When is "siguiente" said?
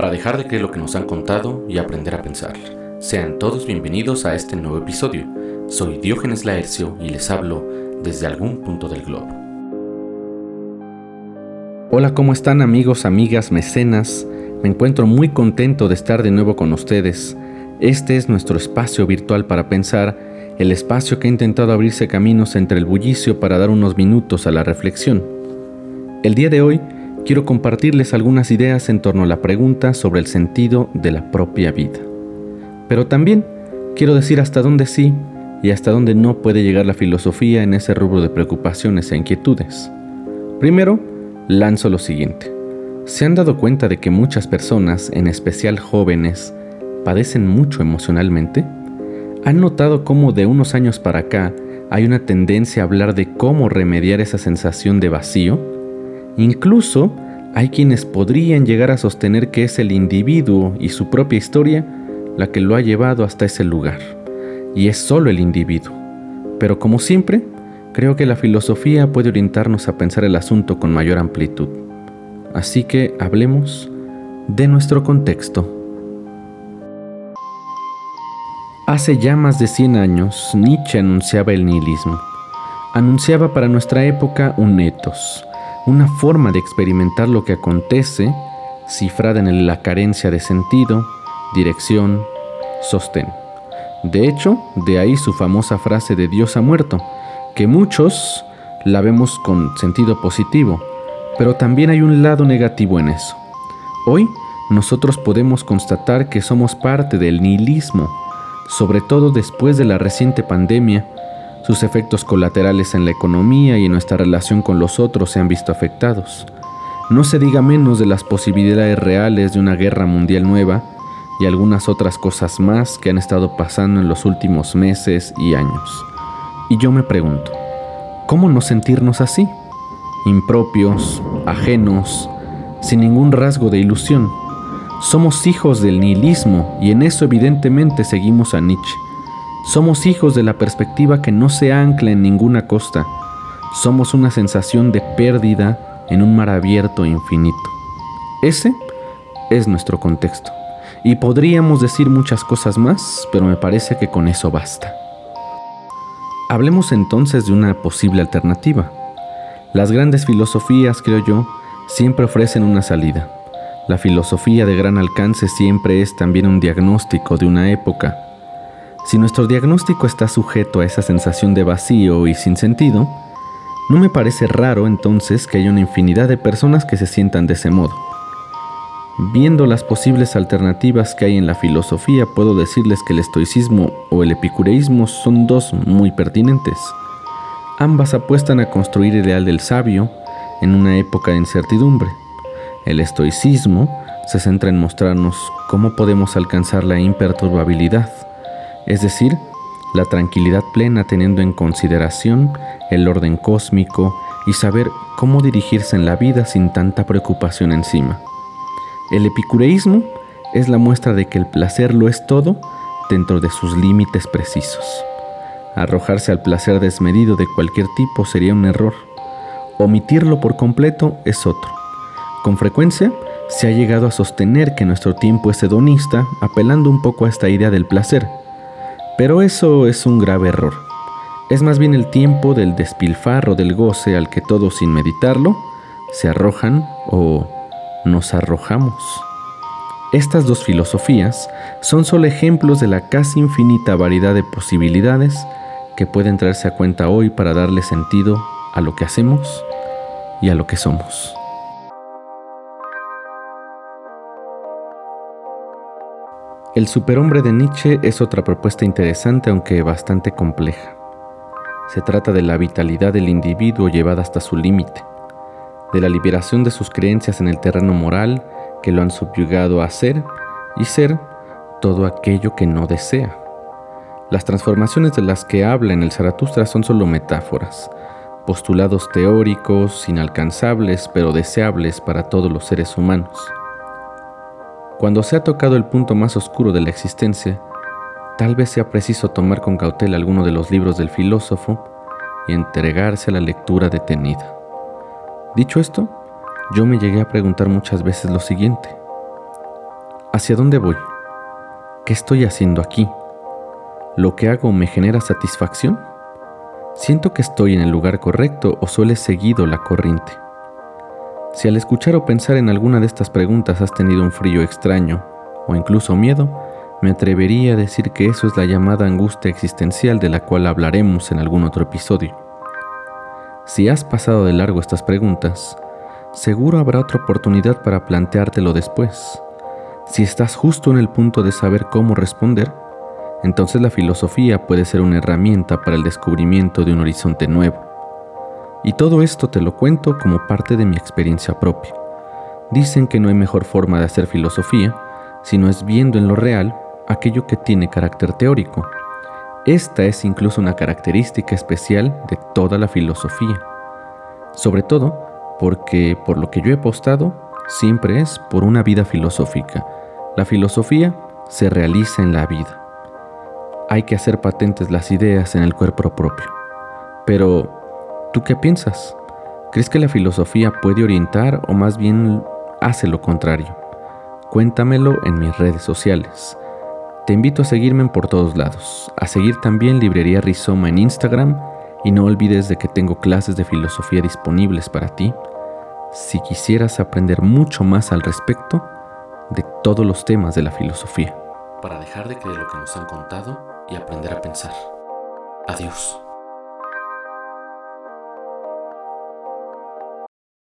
41.98-42.52, 298.40-298.94